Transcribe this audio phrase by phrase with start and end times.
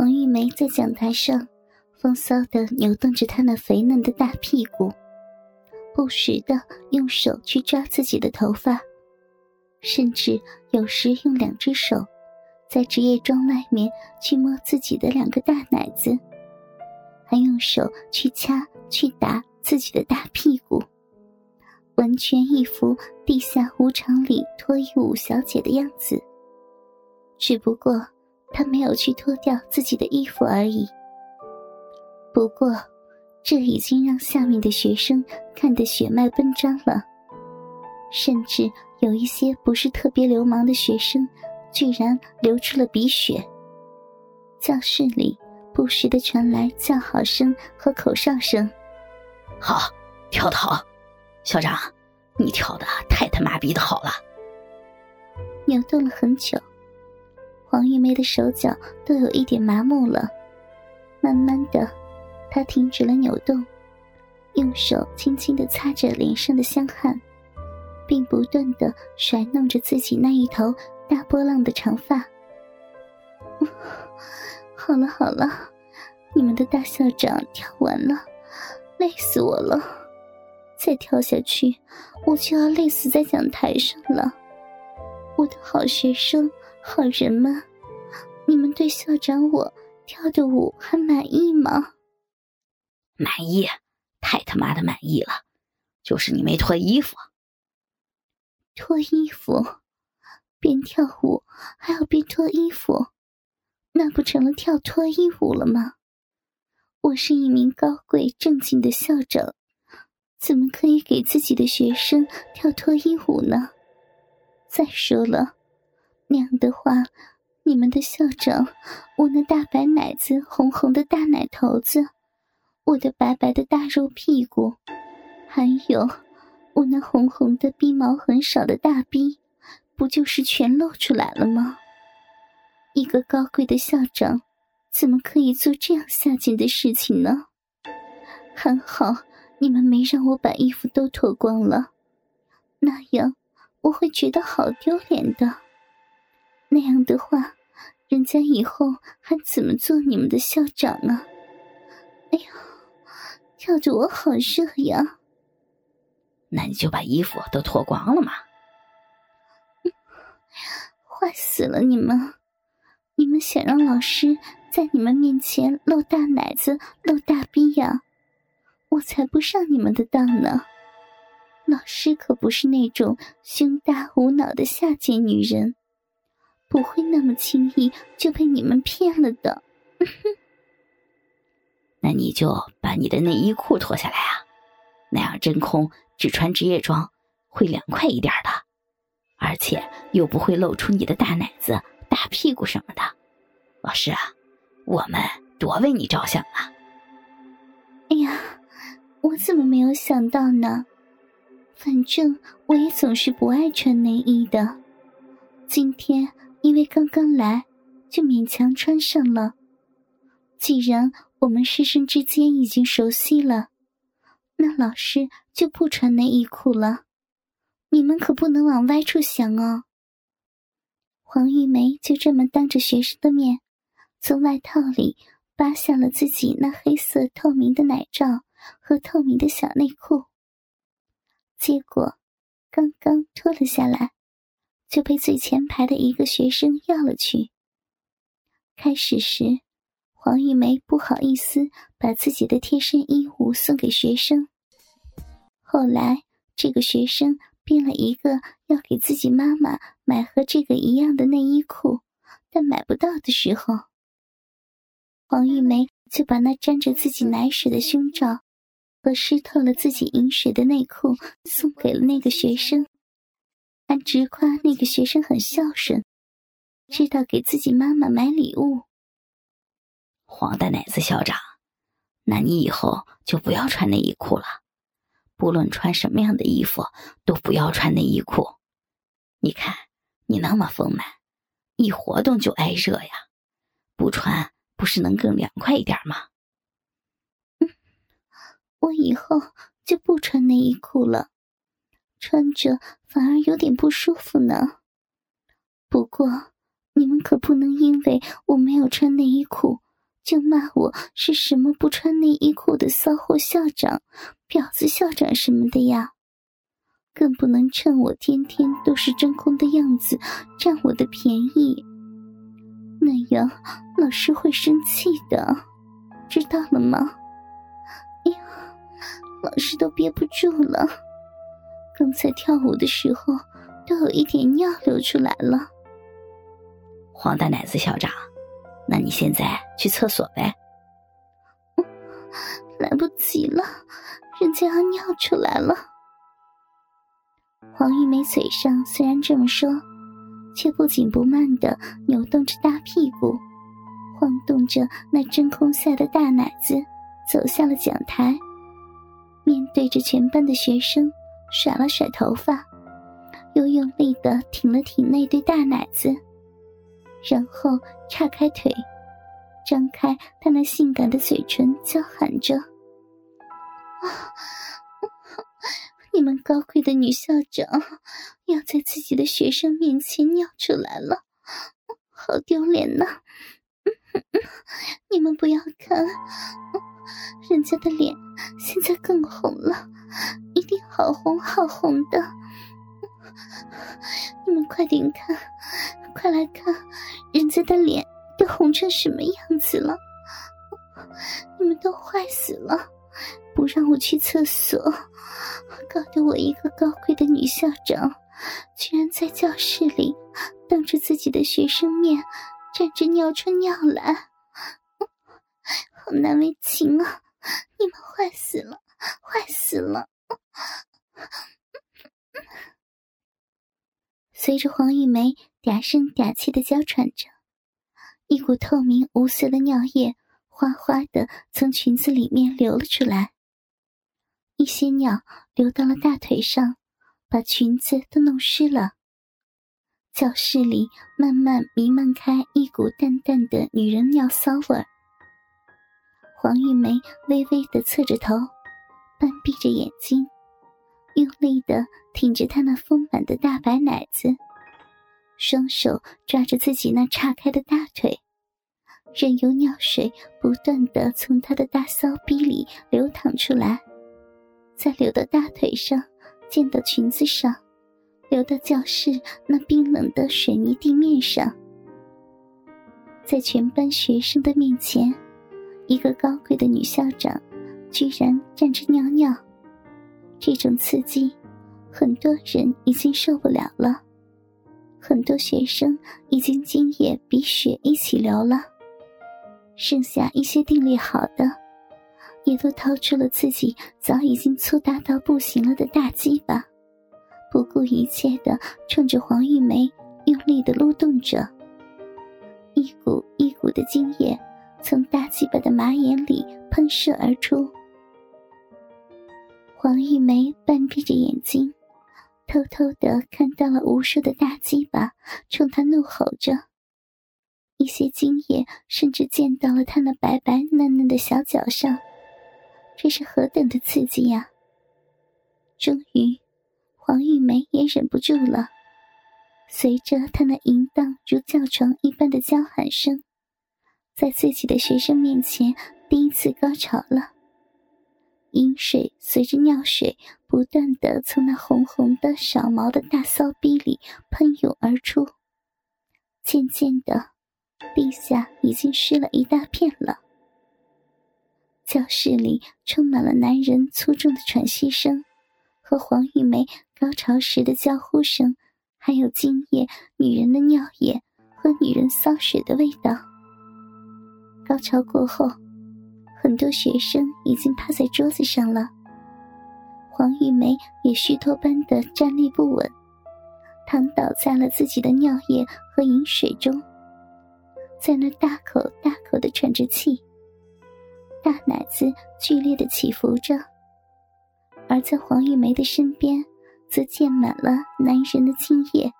[0.00, 1.46] 王玉梅在讲台上
[1.98, 4.90] 风骚的扭动着她那肥嫩的大屁股，
[5.94, 6.58] 不时的
[6.90, 8.80] 用手去抓自己的头发，
[9.82, 10.40] 甚至
[10.70, 12.02] 有时用两只手
[12.66, 13.92] 在职业装外面
[14.22, 16.18] 去摸自己的两个大奶子，
[17.26, 20.82] 还用手去掐去打自己的大屁股，
[21.96, 22.96] 完全一副
[23.26, 26.18] 地下舞场里脱衣舞小姐的样子。
[27.36, 28.02] 只不过。
[28.52, 30.86] 他没有去脱掉自己的衣服而已。
[32.32, 32.76] 不过，
[33.42, 37.02] 这已经让下面的学生看得血脉奔张了，
[38.12, 41.26] 甚至有一些不是特别流氓的学生，
[41.72, 43.42] 居然流出了鼻血。
[44.58, 45.38] 教室里
[45.72, 48.70] 不时的传来叫好声和口哨声
[49.58, 49.90] ：“好，
[50.30, 50.84] 跳的好，
[51.42, 51.78] 校长，
[52.36, 54.10] 你跳的太他妈逼的好了。”
[55.66, 56.60] 扭动了很久。
[57.70, 60.28] 黄玉梅的手脚都有一点麻木了，
[61.20, 61.88] 慢慢的，
[62.50, 63.64] 她停止了扭动，
[64.54, 67.18] 用手轻轻的擦着脸上的香汗，
[68.08, 70.74] 并不断的甩弄着自己那一头
[71.08, 72.26] 大波浪的长发。
[74.74, 75.48] 好了好了，
[76.34, 78.20] 你们的大校长跳完了，
[78.98, 79.80] 累死我了，
[80.76, 81.76] 再跳下去，
[82.26, 84.34] 我就要累死在讲台上了。
[85.36, 86.50] 我的好学生。
[86.82, 87.64] 好人吗，
[88.46, 89.74] 你们对校长我
[90.06, 91.94] 跳的舞还满意吗？
[93.16, 93.66] 满意，
[94.20, 95.44] 太他妈的满意了！
[96.02, 97.16] 就是你没脱衣服。
[98.74, 99.76] 脱衣服，
[100.58, 101.44] 边跳舞
[101.76, 103.08] 还要边脱衣服，
[103.92, 105.94] 那不成了跳脱衣舞了吗？
[107.02, 109.54] 我是一名高贵正经的校长，
[110.38, 113.70] 怎么可以给自己的学生跳脱衣舞呢？
[114.68, 115.56] 再说了。
[116.32, 116.92] 那样的话，
[117.64, 118.68] 你们的校长，
[119.18, 122.06] 我那大白奶子、红红的大奶头子，
[122.84, 124.76] 我的白白的大肉屁股，
[125.48, 126.08] 还有
[126.74, 129.40] 我那红红的逼毛很少的大逼，
[129.96, 131.78] 不就是全露出来了吗？
[132.94, 134.42] 一个高贵的校长，
[134.92, 137.46] 怎么可以做这样下贱的事情呢？
[138.54, 139.16] 还好
[139.58, 141.90] 你们没让我把衣服都脱光了，
[142.78, 143.34] 那样
[143.80, 145.56] 我会觉得好丢脸的。
[146.72, 147.56] 那样的话，
[148.08, 148.86] 人家以后
[149.20, 151.26] 还怎么做你们的校长啊？
[152.30, 152.44] 哎呦，
[153.58, 155.18] 跳着我好热呀！
[156.48, 158.32] 那你就把衣服都脱光了嘛！
[161.04, 162.34] 坏死了你们！
[163.16, 164.38] 你们想让老师
[164.70, 168.02] 在你们面前露大奶子、露大逼呀？
[168.90, 170.66] 我才不上你们的当呢！
[171.66, 175.74] 老师可不是那种胸大无脑的下贱女人。
[176.70, 179.62] 不会那么轻易就被你们骗了的。
[182.00, 184.46] 那你就把你的内衣裤脱下来啊，
[185.10, 187.10] 那样真空只穿职业装
[187.48, 188.50] 会凉快一点的，
[189.36, 193.02] 而且又不会露出你的大奶子、大屁股什么的。
[193.82, 194.18] 老师啊，
[194.86, 195.20] 我们
[195.58, 196.72] 多为你着想啊！
[198.10, 198.38] 哎呀，
[199.22, 200.86] 我怎么没有想到呢？
[201.74, 204.78] 反正我也总是不爱穿内衣的，
[205.66, 206.32] 今天。
[206.62, 207.64] 因为刚刚来，
[208.10, 209.54] 就勉强穿上了。
[210.58, 213.68] 既然我们师生之间已经熟悉了，
[214.56, 217.04] 那老师就不穿内衣裤了。
[217.88, 219.84] 你们可不能往歪处想哦。
[221.22, 223.60] 黄玉梅就这么当着学生的面，
[224.20, 225.16] 从外套里
[225.56, 228.26] 扒下了自己那黑色透明的奶罩
[228.80, 230.24] 和透明的小内裤。
[231.56, 232.16] 结果，
[232.70, 234.10] 刚刚脱了下来。
[234.90, 237.50] 就被最前排的一个学生要了去。
[238.76, 239.60] 开始时，
[240.12, 244.48] 黄玉梅不好意思把自己的贴身衣物送给学生。
[245.62, 246.24] 后来，
[246.56, 252.00] 这个学生编了一个要给自己妈妈买和这个一样的内衣裤，
[252.50, 253.74] 但买不到的时候，
[255.28, 258.40] 黄玉梅就把那沾着自己奶水的胸罩
[259.02, 261.14] 和湿透了自己饮水的内裤
[261.44, 262.84] 送给了那个学生。
[263.90, 266.04] 还直夸那个学生很孝顺，
[266.86, 268.84] 知道给自己妈妈买礼物。
[270.26, 271.36] 黄大奶子校长，
[272.22, 274.44] 那你以后就不要穿内衣裤了，
[275.34, 276.84] 不论穿什么样的衣服
[277.24, 278.46] 都不要穿内衣裤。
[279.40, 279.74] 你看
[280.26, 281.04] 你那么丰满，
[281.74, 283.10] 一活动就挨热呀，
[283.96, 286.28] 不穿不是能更凉快一点吗？
[288.78, 289.40] 我以后
[289.84, 291.30] 就不穿内衣裤了。
[292.20, 292.78] 穿着
[293.08, 294.76] 反而有点不舒服呢。
[295.88, 296.28] 不过，
[296.94, 299.80] 你们可不能因为我没有穿内衣裤，
[300.22, 304.02] 就骂我是什么不穿内衣裤的骚货校长、
[304.48, 306.10] 婊子校长什么的呀，
[307.14, 310.20] 更不能趁我天天都是真空的样子
[310.58, 311.84] 占我的便宜，
[313.00, 313.50] 那样
[313.96, 315.56] 老师会生气的，
[316.28, 317.16] 知道了吗？
[318.26, 318.38] 哎呀，
[319.42, 320.86] 老师都憋不住了，
[322.00, 323.34] 刚才跳舞的时候
[323.86, 325.68] 都有一点尿流出来了。
[327.12, 328.10] 黄大奶子校长。
[328.88, 330.52] 那你现在去厕所呗。
[332.78, 333.62] 来不及了，
[334.40, 335.76] 人家要尿出来了。
[337.74, 339.68] 黄玉梅嘴上虽然这么说，
[340.56, 343.38] 却不紧不慢的扭动着大屁股，
[344.18, 346.74] 晃动着那真空下的大奶子，
[347.30, 348.34] 走下了讲台，
[349.44, 351.12] 面对着全班的学生，
[351.50, 352.64] 甩了甩头发，
[353.54, 356.14] 又用力的挺了挺那对大奶子。
[357.28, 358.72] 然后叉开腿，
[359.66, 362.56] 张开他那性感的嘴唇，叫喊着
[364.00, 364.32] ：“啊，
[366.14, 367.66] 你们高贵的女校长
[368.46, 371.24] 要在自己的学生面前尿出来了，
[372.08, 373.20] 好丢脸呐！
[375.10, 376.06] 你们不要看，
[377.50, 378.14] 人家的脸
[378.58, 379.88] 现在更红了，
[381.00, 382.22] 好红好红的。
[384.46, 385.34] 你们快点看，
[386.14, 386.74] 快来看！”
[387.32, 388.06] 人家的脸
[388.36, 389.96] 都红成什么样子了？
[391.58, 392.76] 你们都坏死了！
[393.54, 394.78] 不让我去厕所，
[395.88, 398.14] 搞得我一个高贵的女校长，
[398.76, 400.14] 居然在教室里
[400.68, 402.22] 当着自己的学生面
[402.74, 404.28] 站着尿出尿来，
[405.94, 407.22] 好难为情啊！
[407.78, 408.82] 你们坏死了，
[409.22, 410.08] 坏死了！
[414.32, 415.34] 随着黄玉梅。
[415.62, 417.28] 嗲声嗲气的娇喘着，
[418.28, 420.16] 一股透明无色的尿液
[420.48, 423.32] 哗哗的从裙子里面流了出来。
[424.56, 425.20] 一些尿
[425.54, 426.76] 流到了大腿上，
[427.28, 428.92] 把裙子都弄湿了。
[430.14, 430.88] 教室里
[431.18, 434.86] 慢慢弥漫开一股淡淡的女人尿骚味儿。
[436.38, 436.92] 黄玉梅
[437.28, 438.34] 微微的侧着头，
[439.18, 440.26] 半闭着眼睛，
[441.14, 444.28] 用力的挺着她那丰满的大白奶子。
[445.36, 448.20] 双手抓着自己那岔开的大腿，
[449.14, 453.80] 任由尿水不断的从他的大骚逼里流淌出来，
[454.76, 456.02] 再流到大腿上，
[456.50, 457.54] 溅到裙子上，
[458.28, 461.50] 流到教室那冰冷的水泥地面上。
[463.24, 465.10] 在全班学生的面前，
[465.86, 467.40] 一个高贵的女校长
[467.90, 469.34] 居然站着尿尿，
[470.40, 471.30] 这种刺激，
[471.92, 474.00] 很多人已经受不了了。
[474.98, 475.98] 很多学生
[476.30, 478.56] 已经精液比血一起流了，
[479.76, 481.44] 剩下一些定力好的，
[482.44, 486.64] 也都掏出了自己早已经粗大到不行了的大鸡巴，
[487.52, 488.58] 不顾一切的
[488.88, 489.90] 冲着黄玉梅
[490.24, 491.46] 用力的撸动着，
[492.74, 494.38] 一股一股的精液
[494.82, 497.70] 从大鸡巴的马眼里喷射而出。
[499.82, 501.72] 黄玉梅半闭着眼睛。
[502.46, 505.12] 偷偷的看到了无数的大鸡巴
[505.48, 506.52] 冲他怒吼着，
[507.78, 511.98] 一些精液甚至溅到了他那白白嫩嫩的小脚上，
[512.98, 514.50] 这是何等的刺激呀！
[515.78, 516.38] 终于，
[516.94, 518.68] 黄玉梅也忍不住了，
[519.70, 523.22] 随着他那淫荡如叫床一般的娇喊声，
[524.14, 525.74] 在自己的学生面前
[526.10, 527.39] 第一次高潮了。
[528.52, 535.28] 阴水随着尿水不断的从那红红的少毛的大骚逼里喷涌而出，
[536.42, 537.30] 渐渐的，
[537.94, 540.18] 地下已经湿了一大片了。
[541.86, 545.24] 教室里充满了男人粗重的喘息声，
[545.82, 546.66] 和黄玉梅
[546.98, 548.56] 高潮时的叫呼声，
[548.98, 551.22] 还有精液、女人的尿液
[551.56, 553.16] 和女人骚水的味道。
[554.66, 555.50] 高潮过后。
[556.42, 558.88] 很多学生已经趴在桌子上了，
[560.10, 562.90] 黄玉梅也虚脱般的站立不稳，
[563.86, 566.82] 躺倒在了自己的尿液和饮水中，
[568.00, 570.18] 在那大口大口的喘着气，
[571.44, 573.54] 大奶子剧烈的起伏着，
[574.88, 576.42] 而在黄玉梅的身边，
[576.88, 579.12] 则溅满了男人的精液。